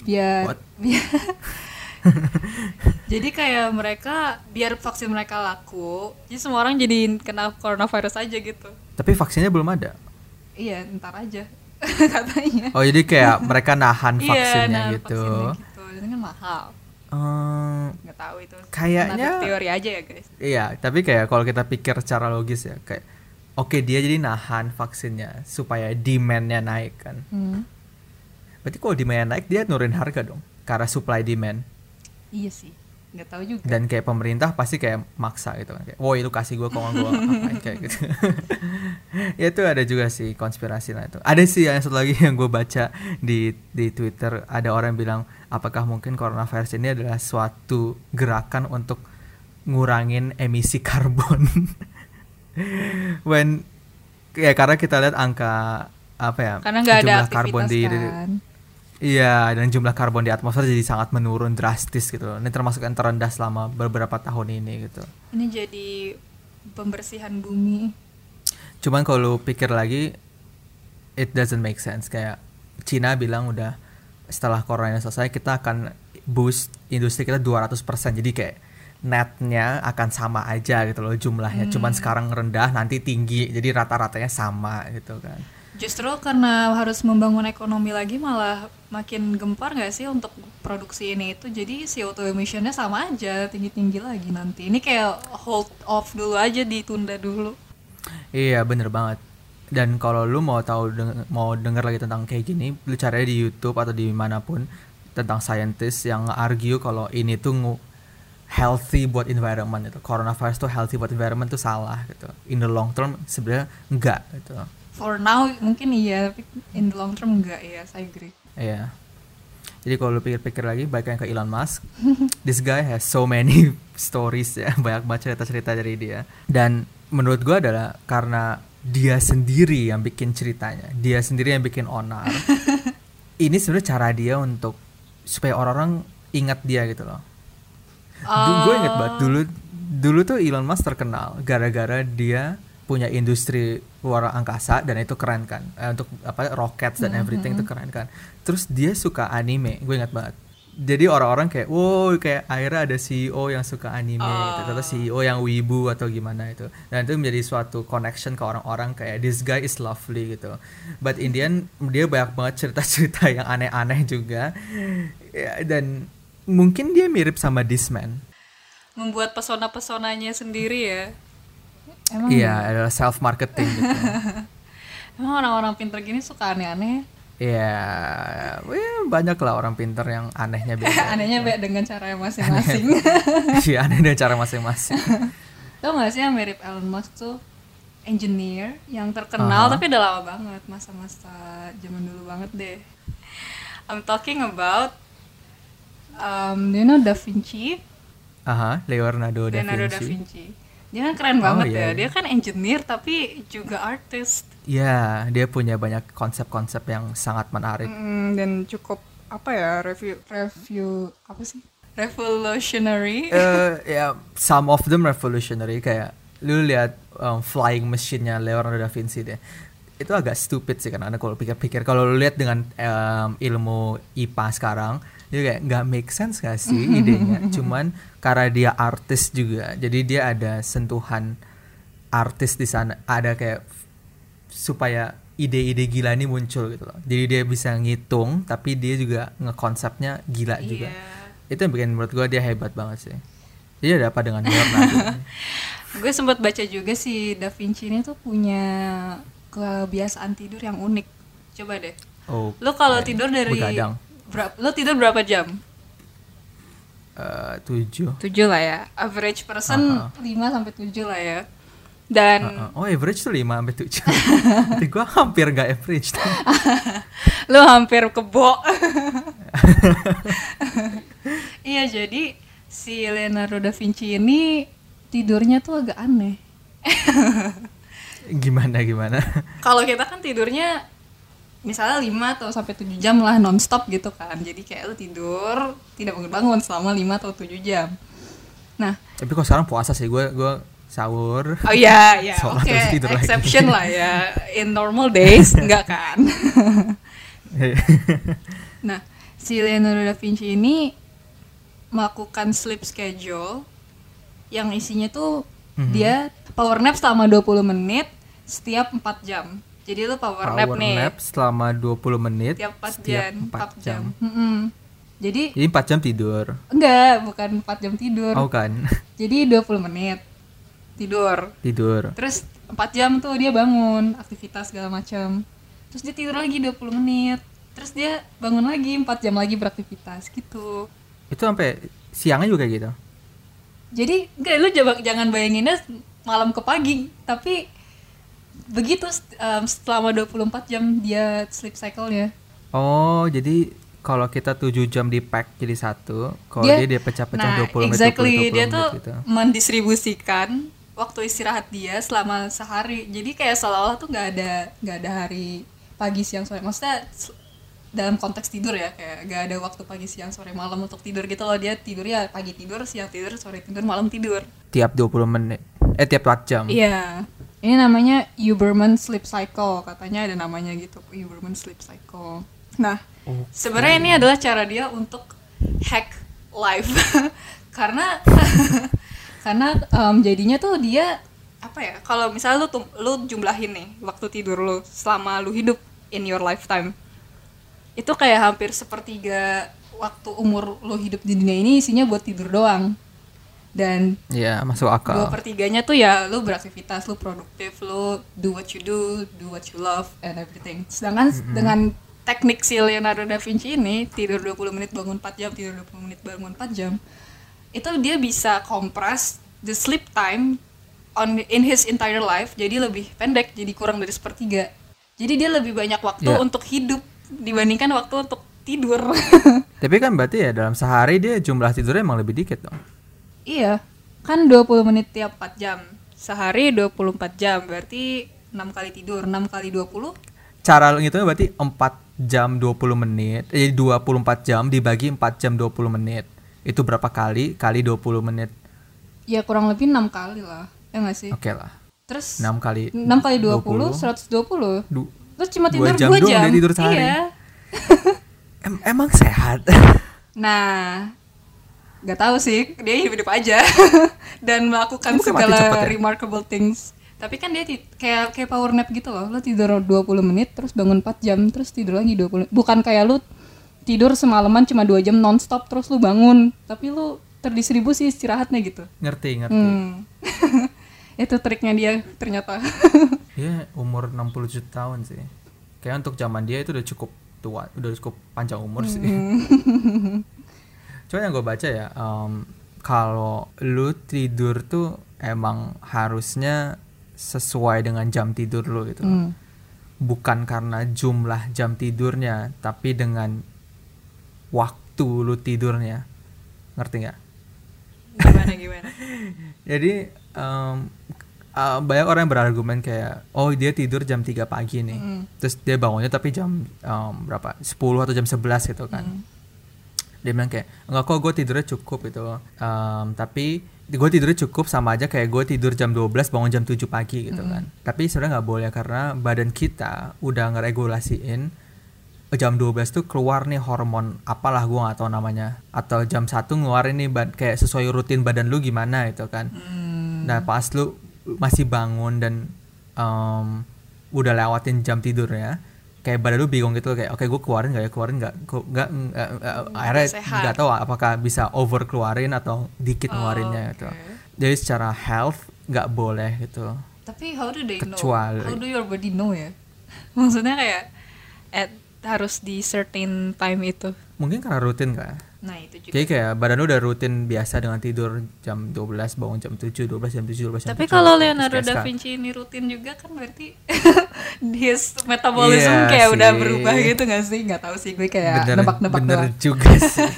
[0.01, 0.57] Biar, What?
[0.81, 1.05] biar
[3.11, 4.15] jadi kayak mereka
[4.49, 8.69] biar vaksin mereka laku, jadi semua orang jadi kena coronavirus aja gitu.
[8.95, 9.93] Tapi vaksinnya belum ada.
[10.53, 11.47] Iya, ntar aja
[12.15, 12.69] katanya.
[12.73, 15.21] Oh jadi kayak mereka nahan iya, vaksinnya nah, gitu.
[15.21, 15.81] vaksinnya gitu.
[15.91, 16.63] Itu kan mahal.
[17.11, 18.57] Ehm, Nggak tahu itu.
[18.71, 20.27] Kayaknya- teori aja ya, guys.
[20.39, 23.03] iya, tapi kayak kalau kita pikir secara logis ya, kayak
[23.51, 27.19] oke dia jadi nahan vaksinnya supaya demandnya naik kan.
[27.29, 27.67] Hmm.
[28.61, 31.65] berarti kalau demand naik dia nurunin harga dong karena supply demand
[32.31, 32.73] iya sih
[33.11, 33.63] nggak tahu juga.
[33.67, 37.11] Dan kayak pemerintah pasti kayak maksa gitu kan kayak woi lu kasih gue kok gue
[37.11, 37.57] ngapain?
[37.59, 37.97] Kayak gitu.
[39.35, 41.19] Ya itu ada juga sih konspirasi lah itu.
[41.19, 42.87] Ada sih yang satu lagi yang gue baca
[43.19, 49.03] di di twitter ada orang bilang apakah mungkin coronavirus ini adalah suatu gerakan untuk
[49.67, 51.51] ngurangin emisi karbon?
[53.29, 53.67] When
[54.39, 58.50] ya karena kita lihat angka apa ya karena nggak ada karbon di kan
[59.01, 62.37] Iya, dan jumlah karbon di atmosfer jadi sangat menurun drastis gitu.
[62.37, 65.01] Ini termasuk yang terendah selama beberapa tahun ini gitu.
[65.33, 66.13] ini jadi
[66.77, 67.89] pembersihan bumi
[68.81, 70.11] Cuman kalau lu pikir lagi,
[71.13, 72.09] it doesn't make sense.
[72.09, 72.41] Kayak
[72.81, 73.77] Cina bilang udah
[74.25, 75.93] setelah corona selesai kita akan
[76.25, 77.77] boost industri kita 200%.
[78.17, 78.55] Jadi kayak
[79.05, 81.69] netnya akan sama aja gitu loh jumlahnya.
[81.69, 83.53] Cuman sekarang rendah, nanti tinggi.
[83.53, 85.37] Jadi rata-ratanya sama gitu kan.
[85.79, 91.47] Justru karena harus membangun ekonomi lagi malah makin gempar nggak sih untuk produksi ini itu
[91.47, 97.15] jadi CO2 emissionnya sama aja tinggi-tinggi lagi nanti ini kayak hold off dulu aja ditunda
[97.15, 97.55] dulu
[98.31, 99.19] Iya bener banget.
[99.71, 103.39] Dan kalau lu mau tahu deng- mau denger lagi tentang kayak gini, lu cari di
[103.39, 104.67] YouTube atau di mana pun
[105.11, 107.79] tentang scientist yang argue kalau ini tuh
[108.51, 109.99] healthy buat environment itu.
[110.03, 112.27] Coronavirus tuh healthy buat environment tuh salah gitu.
[112.51, 114.59] In the long term sebenarnya enggak gitu.
[115.01, 116.45] For now mungkin iya tapi
[116.77, 118.91] in the long term enggak ya saya agree Iya.
[119.81, 121.81] Jadi kalau lu pikir-pikir lagi, baik yang ke Elon Musk,
[122.47, 126.27] this guy has so many stories ya, banyak banget cerita-cerita dari dia.
[126.45, 132.29] Dan menurut gua adalah karena dia sendiri yang bikin ceritanya, dia sendiri yang bikin onar.
[133.41, 134.77] Ini sebenarnya cara dia untuk
[135.25, 136.01] supaya orang-orang
[136.33, 137.21] ingat dia gitu loh.
[138.21, 139.39] gue inget banget dulu,
[140.01, 145.63] dulu tuh Elon Musk terkenal gara-gara dia punya industri luar angkasa dan itu keren kan.
[145.79, 148.11] Eh, untuk apa rockets dan everything itu keren kan.
[148.43, 150.35] Terus dia suka anime gue ingat banget.
[150.71, 155.39] Jadi orang-orang kayak wow kayak akhirnya ada CEO yang suka anime gitu atau CEO yang
[155.39, 156.67] wibu atau gimana itu.
[156.91, 160.59] Dan itu menjadi suatu connection ke orang-orang kayak this guy is lovely gitu.
[160.99, 164.51] But in the end dia banyak banget cerita-cerita yang aneh-aneh juga.
[165.31, 166.11] Ya, dan
[166.43, 168.19] mungkin dia mirip sama this man
[168.91, 171.03] membuat pesona-pesonanya sendiri ya
[172.11, 173.95] emang Iya, adalah self marketing gitu.
[175.17, 177.03] emang orang-orang pinter gini suka aneh-aneh
[177.35, 177.73] Iya,
[178.61, 180.93] ya, banyak lah orang pinter yang anehnya beda.
[181.13, 182.85] anehnya beda dengan cara masing-masing
[183.65, 185.01] Iya, aneh dengan cara masing-masing.
[185.77, 187.41] tau gak sih yang mirip Elon Musk tuh
[188.01, 189.71] engineer yang terkenal Aha.
[189.73, 191.33] tapi udah lama banget masa-masa
[191.77, 192.77] zaman dulu banget deh
[193.85, 194.93] I'm talking about
[196.15, 197.81] um, do you know Da Vinci
[198.41, 200.05] Aha, Leonardo da Leonardo da Vinci.
[200.07, 200.45] Vinci
[200.91, 201.97] dia kan keren Oh, banget iya, ya iya.
[201.97, 207.89] dia kan engineer tapi juga artist Iya, dia punya banyak konsep-konsep yang sangat menarik.
[207.89, 211.57] Mm, dan cukup apa ya review review apa sih
[211.97, 218.85] revolutionary Eh, ya, some of them revolutionary kayak lu lihat um, flying machine-nya Leonardo da
[218.85, 219.37] Vinci deh.
[219.97, 223.79] Itu agak stupid sih karena kalau pikir-pikir kalau lu lihat dengan um, ilmu
[224.13, 224.93] IPA sekarang
[225.31, 227.39] dia kayak nggak make sense gak sih idenya?
[227.55, 231.39] Cuman karena dia artis juga jadi dia ada sentuhan
[232.11, 233.63] artis di sana ada kayak
[234.51, 236.99] supaya ide-ide gila ini muncul gitu loh.
[237.07, 240.91] Jadi dia bisa ngitung tapi dia juga ngekonsepnya gila juga.
[240.91, 241.19] Iya.
[241.51, 243.17] itu yang bikin menurut gua dia hebat banget sih.
[243.83, 245.19] Jadi ada apa dengan Leonardo
[245.99, 248.63] gue sempat baca juga si Da Vinci ini tuh punya
[249.51, 251.07] kebiasaan tidur yang unik.
[251.59, 251.95] Coba deh.
[252.31, 253.99] Oh lo kalau tidur dari begadang
[254.31, 255.59] berapa lo tidur berapa jam?
[257.11, 258.15] Eh, tujuh.
[258.17, 258.79] 7 lah ya.
[258.95, 260.09] Average person.
[260.15, 261.39] 5 sampai 7 lah ya.
[262.11, 262.69] Dan Heeh.
[262.75, 264.03] oh average tuh 5 sampai 7
[264.75, 266.19] Tapi gua hampir gak average tuh.
[267.55, 268.59] lo hampir kebo
[271.71, 272.35] iya jadi
[272.67, 274.67] si Leonardo da Vinci ini
[275.07, 276.35] tidurnya tuh agak aneh.
[278.27, 279.19] Gimana gimana?
[279.59, 280.87] Kalau kita kan tidurnya
[281.61, 284.33] misalnya 5 atau sampai 7 jam lah nonstop gitu kan.
[284.35, 285.57] Jadi kayak lu tidur
[285.93, 287.87] tidak bangun-bangun selama 5 atau 7 jam.
[288.75, 288.97] Nah.
[289.15, 290.05] Tapi kok sekarang puasa sih?
[290.05, 290.53] Gue gue
[290.87, 291.55] sahur.
[291.61, 292.97] Oh iya ya Sholat oke lagi.
[293.15, 294.33] exception lah ya.
[294.59, 296.17] In normal days enggak kan?
[298.81, 298.99] Nah
[299.35, 300.93] si Leonardo da Vinci ini
[301.89, 303.65] melakukan sleep schedule
[304.47, 305.91] yang isinya tuh Mhm.
[305.91, 306.15] dia
[306.51, 308.03] power nap selama 20 menit
[308.43, 312.95] setiap 4 jam jadi lu power, nap power nih nap selama 20 menit tiap 4
[312.95, 314.01] setiap jam, 4 4 jam.
[314.21, 314.55] Mm-mm.
[315.21, 318.33] Jadi jadi 4 jam tidur enggak, bukan 4 jam tidur.
[318.33, 318.71] oh kan
[319.21, 320.19] Jadi 20 menit
[320.97, 321.49] tidur.
[321.61, 325.41] tidur Terus 4 jam tuh dia bangun, aktivitas segala macam.
[325.89, 327.39] Terus dia tidur lagi 20 menit.
[327.71, 330.91] terus dia bangun lagi 4 jam lagi beraktivitas gitu
[331.31, 331.79] Itu sampai
[332.11, 332.91] siangnya juga gitu.
[333.91, 334.67] jadi enggak lu
[334.99, 335.79] jangan bayanginnya
[336.23, 337.71] malam ke pagi tapi
[338.71, 339.05] begitu
[339.37, 342.31] um, selama 24 jam dia sleep cycle-nya
[342.71, 343.67] Oh, jadi
[343.99, 347.91] kalau kita 7 jam di pack jadi satu, kalau Dia- dia pecah-pecah nah 20 menit,
[347.91, 349.11] exactly 20, 20 dia tuh gitu.
[349.27, 350.49] mendistribusikan
[350.93, 356.23] waktu istirahat dia selama sehari jadi kayak seolah-olah tuh nggak ada nggak ada hari pagi
[356.23, 357.03] siang sore maksudnya
[357.91, 361.43] dalam konteks tidur ya kayak nggak ada waktu pagi siang sore malam untuk tidur gitu
[361.43, 365.59] loh dia tidur ya pagi tidur siang tidur sore tidur malam tidur Tiap 20 menit.
[365.99, 366.63] Eh tiap 4 jam.
[366.65, 367.27] Iya.
[367.61, 369.85] Ini namanya Huberman Sleep Cycle.
[369.85, 372.41] Katanya ada namanya gitu, Huberman Sleep Cycle.
[372.81, 373.45] Nah, Oke.
[373.53, 375.21] sebenarnya ini adalah cara dia untuk
[375.85, 376.09] hack
[376.49, 376.89] life.
[377.77, 378.19] karena
[379.45, 381.21] karena em, jadinya tuh dia
[381.61, 381.95] apa ya?
[382.01, 385.77] Kalau misalnya lu lu jumlahin nih waktu tidur lu selama lu hidup
[386.09, 386.97] in your lifetime.
[387.93, 389.69] Itu kayak hampir sepertiga
[390.01, 392.97] waktu umur lu hidup di dunia ini isinya buat tidur doang.
[393.71, 395.31] Dan Iya, masuk dua akal.
[395.31, 398.99] pertiganya tuh ya lu beraktivitas lu produktif lu do what you do
[399.39, 401.79] do what you love and everything sedangkan dengan
[402.21, 406.19] teknik si Leonardo da Vinci ini tidur 20 menit bangun 4 jam tidur 20 menit
[406.19, 406.99] bangun 4 jam
[407.71, 410.59] itu dia bisa compress the sleep time
[411.13, 414.67] on in his entire life jadi lebih pendek jadi kurang dari sepertiga
[415.15, 416.39] jadi dia lebih banyak waktu Yeah.
[416.39, 418.99] untuk hidup dibandingkan waktu untuk tidur
[419.79, 422.77] Tapi kan berarti ya dalam sehari dia jumlah tidurnya emang lebih dikit dong.
[423.43, 423.81] Iya,
[424.21, 425.79] kan 20 menit tiap 4 jam.
[426.13, 430.13] Sehari 24 jam, berarti 6 kali tidur, 6 kali 20.
[430.61, 431.65] Cara ngitungnya berarti 4
[432.21, 434.13] jam 20 menit, eh 24
[434.45, 436.29] jam dibagi 4 jam 20 menit.
[436.61, 437.57] Itu berapa kali?
[437.57, 438.53] Kali 20 menit.
[439.25, 441.31] Ya kurang lebih 6 kali lah, ya nggak sih?
[441.31, 441.73] Oke lah.
[442.05, 444.85] Terus 6 kali 6 kali 20, 120.
[444.85, 446.41] Du- Terus cuma tidur jam 2 doang jam.
[446.43, 446.97] dia tidur sehari.
[446.99, 447.17] Iya.
[448.67, 449.65] em- emang sehat.
[450.33, 451.09] Nah,
[452.01, 453.61] nggak tahu sih, dia hidup aja
[454.47, 455.89] dan melakukan mati segala cepet ya?
[455.89, 456.97] remarkable things.
[457.21, 457.61] Tapi kan dia
[458.01, 459.29] kayak kayak power nap gitu loh.
[459.29, 459.85] Lo tidur 20
[460.25, 462.49] menit terus bangun 4 jam terus tidur lagi 20.
[462.49, 463.17] Bukan kayak lu
[463.85, 468.83] tidur semalaman cuma 2 jam nonstop terus lu bangun, tapi lu terdistribusi istirahatnya gitu.
[469.01, 469.57] ngerti, ngerti.
[469.57, 470.05] Hmm.
[471.21, 472.61] Itu triknya dia ternyata.
[473.37, 475.21] Dia umur 67 tahun sih.
[475.81, 477.09] Kayak untuk zaman dia itu udah cukup
[477.41, 479.01] tua, udah cukup panjang umur sih.
[481.11, 482.47] Cuma yang gue baca ya, em,
[482.79, 486.79] kalau lu tidur tuh emang harusnya
[487.19, 489.03] sesuai dengan jam tidur lu gitu.
[489.03, 489.35] Hmm.
[489.99, 493.43] Bukan karena jumlah jam tidurnya, tapi dengan
[494.55, 496.07] waktu lu tidurnya.
[496.79, 497.17] Ngerti nggak?
[498.15, 498.89] Gimana gimana?
[499.75, 500.75] Jadi em,
[501.59, 504.95] eh, banyak orang yang berargumen kayak oh dia tidur jam 3 pagi nih.
[504.95, 505.21] Mm.
[505.43, 507.59] Terus dia bangunnya tapi jam em, berapa?
[507.59, 509.03] 10 atau jam 11 gitu kan.
[509.03, 509.40] Hmm.
[510.21, 512.21] Dia bilang kayak enggak kok gue tidurnya cukup gitu.
[512.55, 513.45] Em, tapi
[513.87, 517.43] gue tidurnya cukup sama aja kayak gue tidur jam 12 bangun jam 7 pagi gitu
[517.43, 517.67] kan.
[517.81, 521.51] Tapi sebenarnya nggak boleh karena badan kita udah ngeregulasiin
[522.31, 526.95] jam 12 tuh keluar nih hormon apalah gua nggak tahu namanya atau jam 1 ngeluarin
[526.95, 530.23] nih bad- kayak sesuai rutin badan lu gimana itu kan Hmm.
[530.23, 530.95] nah pas lu
[531.27, 532.47] masih bangun dan
[532.95, 533.47] em,
[534.09, 535.59] udah lewatin jam tidurnya
[536.01, 538.33] kayak badan lu bingung gitu kayak oke gue keluarin nggak ya keluarin Kok
[538.65, 538.91] nggak nggak-
[539.71, 544.13] akhirnya nggak tahu apakah bisa over keluarin atau dikit ngeluarinnya gitu Oh, oke.
[544.35, 548.47] jadi secara health nggak boleh gitu Tapi how do they Kecuali- know?
[548.47, 549.49] How do your body know ya?
[550.17, 550.83] Maksudnya kayak
[551.51, 551.69] at
[552.01, 553.93] harus di certain time itu.
[554.15, 555.89] mungkin karena rutin kan Nah, itu juga.
[555.91, 558.77] Jadi kayak badan lu udah rutin biasa dengan tidur jam 12
[559.17, 561.81] bangun jam 7, 12 jam 7, 12 jam Tapi 7, kalau Leonardo da.
[561.81, 563.57] Vinci ini rutin juga kan berarti
[564.53, 566.37] his metabolism Iya kayak udah sih.
[566.37, 567.39] berubah gitu gak sih?
[567.43, 569.33] Gak tahu sih gue kayak bener, nebak-nebak bener doang.
[569.39, 570.09] juga sih.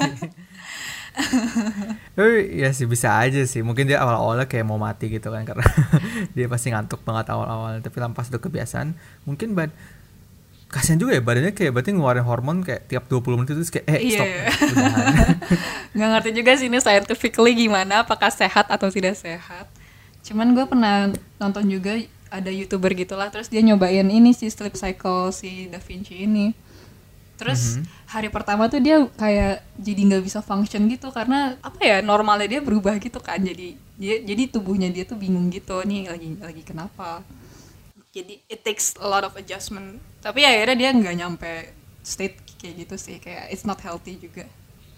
[2.14, 3.62] Tapi ya sih bisa aja sih.
[3.62, 5.66] Mungkin dia awal-awalnya kayak mau mati gitu kan karena
[6.36, 7.80] dia pasti ngantuk banget awal-awal.
[7.80, 8.94] Tapi lampas udah kebiasaan,
[9.24, 9.72] mungkin bad
[10.74, 14.00] kasian juga ya badannya kayak berarti ngeluarin hormon kayak tiap 20 menit itu kayak eh
[14.02, 14.18] Iya.
[14.18, 14.28] stop
[14.74, 15.36] udahan.
[15.94, 19.70] Gak ngerti juga sih ini scientifically gimana, apakah sehat atau tidak sehat.
[20.26, 21.08] Cuman gue pernah
[21.38, 21.94] nonton juga
[22.28, 26.58] ada youtuber gitulah, terus dia nyobain ini si sleep cycle si Da Vinci ini.
[27.34, 32.48] Terus hari pertama tuh dia kayak jadi nggak bisa function gitu karena apa ya normalnya
[32.48, 36.62] dia berubah gitu kan jadi dia jadi tubuhnya dia tuh bingung gitu nih lagi lagi
[36.62, 37.26] kenapa
[38.14, 41.52] jadi it takes a lot of adjustment tapi akhirnya dia nggak nyampe
[42.06, 44.46] state kayak gitu sih kayak it's not healthy juga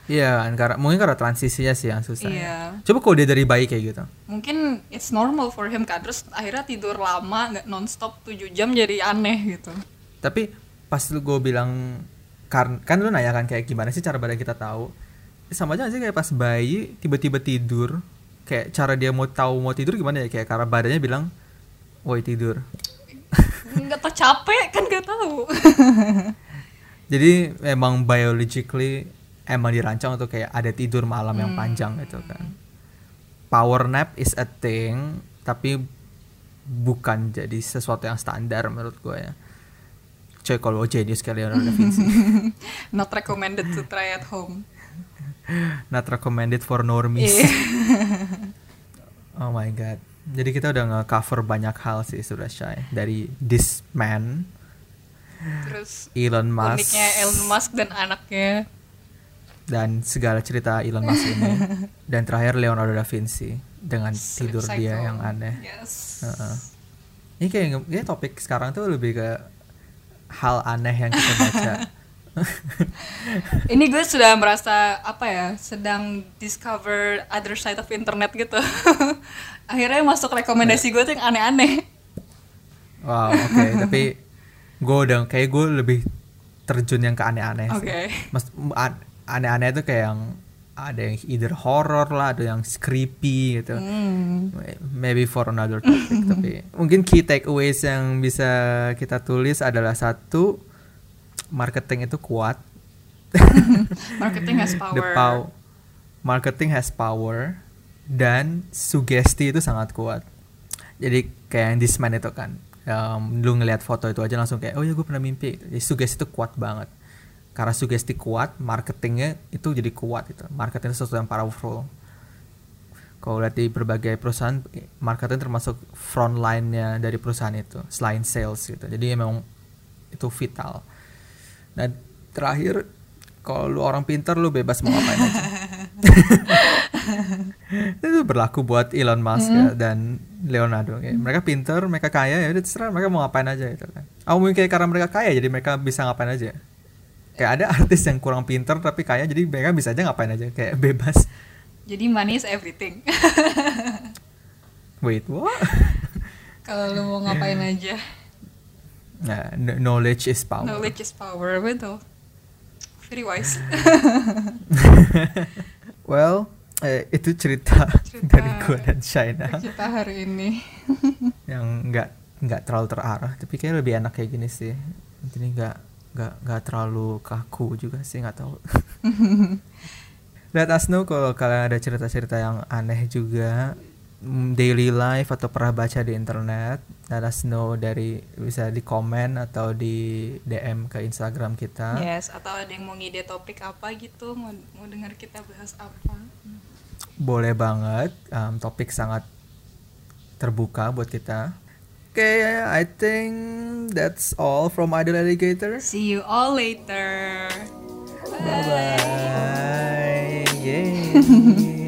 [0.05, 2.30] Iya kan karena mungkin karena transisinya sih yang susah.
[2.30, 2.38] ya.
[2.38, 2.57] Iya.
[2.86, 4.03] Coba kalau dia dari bayi kayak gitu.
[4.30, 9.01] mungkin it's normal for him kan terus akhirnya tidur lama nggak nonstop 7 jam jadi
[9.01, 9.74] aneh gitu
[10.22, 10.53] Tapi
[10.86, 11.97] pas lu gue bilang
[12.53, 14.93] kan kan lu nanya kan kayak gimana sih cara badan kita tahu
[15.49, 17.97] sama aja sih kayak pas bayi tiba-tiba tidur
[18.45, 21.34] kayak cara dia mau tahu mau tidur gimana ya kayak karena badannya bilang
[22.05, 22.61] woi tidur
[23.75, 25.33] nggak tau capek kan nggak tahu.
[27.11, 27.31] Jadi
[27.61, 29.05] emang biologically
[29.45, 31.59] emang dirancang untuk kayak ada tidur malam yang Hmm.
[31.59, 32.57] panjang gitu kan.
[33.47, 35.77] Power nap is a thing tapi
[36.65, 39.31] bukan jadi sesuatu yang standar menurut gue ya.
[40.41, 42.01] Coy kalau genius kali Leonardo da Vinci.
[42.89, 44.65] Not recommended to try at home.
[45.93, 47.38] Not recommended for normies.
[47.38, 47.49] Iya.
[49.45, 52.89] oh my god jadi kita udah nge-cover banyak hal sih sudah Shay.
[52.89, 54.49] Dari this man
[55.69, 56.82] terus Elon Musk.
[56.82, 58.65] uniknya Elon Musk dan anaknya.
[59.65, 61.53] Dan segala cerita Elon Musk ini.
[62.11, 64.78] Dan terakhir Leonardo da Vinci dengan sleep tidur cycle.
[64.82, 65.61] dia yang aneh.
[65.61, 66.21] Yes.
[66.26, 66.55] Heeh.
[67.36, 69.30] ini kayak kayak topik sekarang tuh lebih ke
[70.41, 71.73] hal aneh yang kita baca
[73.73, 78.59] ini gue sudah merasa apa ya sedang discover other side of internet gitu.
[79.71, 81.88] Akhirnya masuk rekomendasi gue tuh yang aneh-aneh.
[83.01, 83.65] Wow oke.
[83.88, 84.03] Tapi
[84.83, 85.99] gue udah kayak gue lebih
[86.67, 87.69] terjun yang ke aneh-aneh.
[88.29, 90.19] Mas an- aneh-aneh itu kayak yang
[90.75, 93.79] ada yang either horror lah ada yang creepy gitu.
[93.79, 94.51] Hmm.
[94.91, 98.51] maybe for another topic tapi mungkin key takeaways yang bisa
[98.99, 100.59] kita tulis adalah satu
[101.50, 102.58] marketing itu kuat.
[104.24, 104.96] Marketing has power.
[104.96, 105.52] the pow-
[106.24, 107.60] marketing has power
[108.08, 110.24] dan sugesti itu sangat kuat.
[110.98, 112.56] Jadi kayak yang this man itu kan
[112.88, 115.60] um, lu ngelihat foto itu aja langsung kayak oh ya gue pernah mimpi.
[115.60, 116.88] Jadi sugesti itu kuat banget.
[117.52, 121.84] Karena sugesti kuat marketingnya itu jadi kuat itu marketing itu sesuatu yang powerful.
[123.20, 124.62] Kalau lihat di berbagai perusahaan
[125.02, 128.86] marketing termasuk front line-nya dari perusahaan itu selain sales gitu.
[128.86, 129.41] Jadi memang
[130.14, 130.86] itu vital
[131.76, 131.91] nah
[132.32, 132.88] terakhir
[133.45, 135.41] kalau lu orang pintar lu bebas mau ngapain aja.
[138.01, 140.97] Itu berlaku buat Elon Musk ya, dan Leonardo.
[140.97, 144.01] Kayak mereka pintar mereka kaya ya udah terserah mereka mau ngapain aja gitu kan.
[144.26, 146.57] Oh mungkin kayak karena mereka kaya jadi mereka bisa ngapain aja.
[147.38, 150.73] Kayak ada artis yang kurang pintar tapi kaya jadi mereka bisa aja ngapain aja kayak
[150.89, 151.30] bebas.
[151.86, 153.05] Jadi money is everything.
[155.05, 155.53] Wait what?
[156.65, 157.93] Kalau lu mau ngapain aja
[159.24, 160.68] nah kn- knowledge is power.
[160.68, 162.01] Knowledge is power betul
[163.05, 163.61] very wise.
[166.05, 166.49] Well
[166.84, 168.30] eh, itu cerita, Cerita.
[168.30, 170.61] dari gua dan China kita hari ini.
[171.51, 172.09] Yang nggak
[172.45, 174.74] nggak terlalu terarah tapi kayak lebih enak kayak gini sih.
[175.34, 175.76] Jadi nggak
[176.16, 178.53] nggak nggak terlalu kaku juga sih nggak tahu.
[180.55, 183.76] Let us know kalau kalian ada cerita-cerita yang aneh juga
[184.55, 186.80] daily life atau pernah baca di internet
[187.11, 192.01] let us know dari bisa di komen atau di DM ke Instagram kita.
[192.01, 194.49] Yes atau ada yang mau ngide topik apa gitu mau
[194.80, 196.16] mau dengar kita bahas apa.
[197.20, 199.22] Boleh banget um, topik sangat
[200.41, 201.53] terbuka buat kita.
[202.09, 203.34] Oke I think
[203.93, 205.78] that's all from Idol Alligator.
[205.78, 207.51] See you all later.
[208.26, 210.45] Bye bye.
[210.66, 211.84] Yay.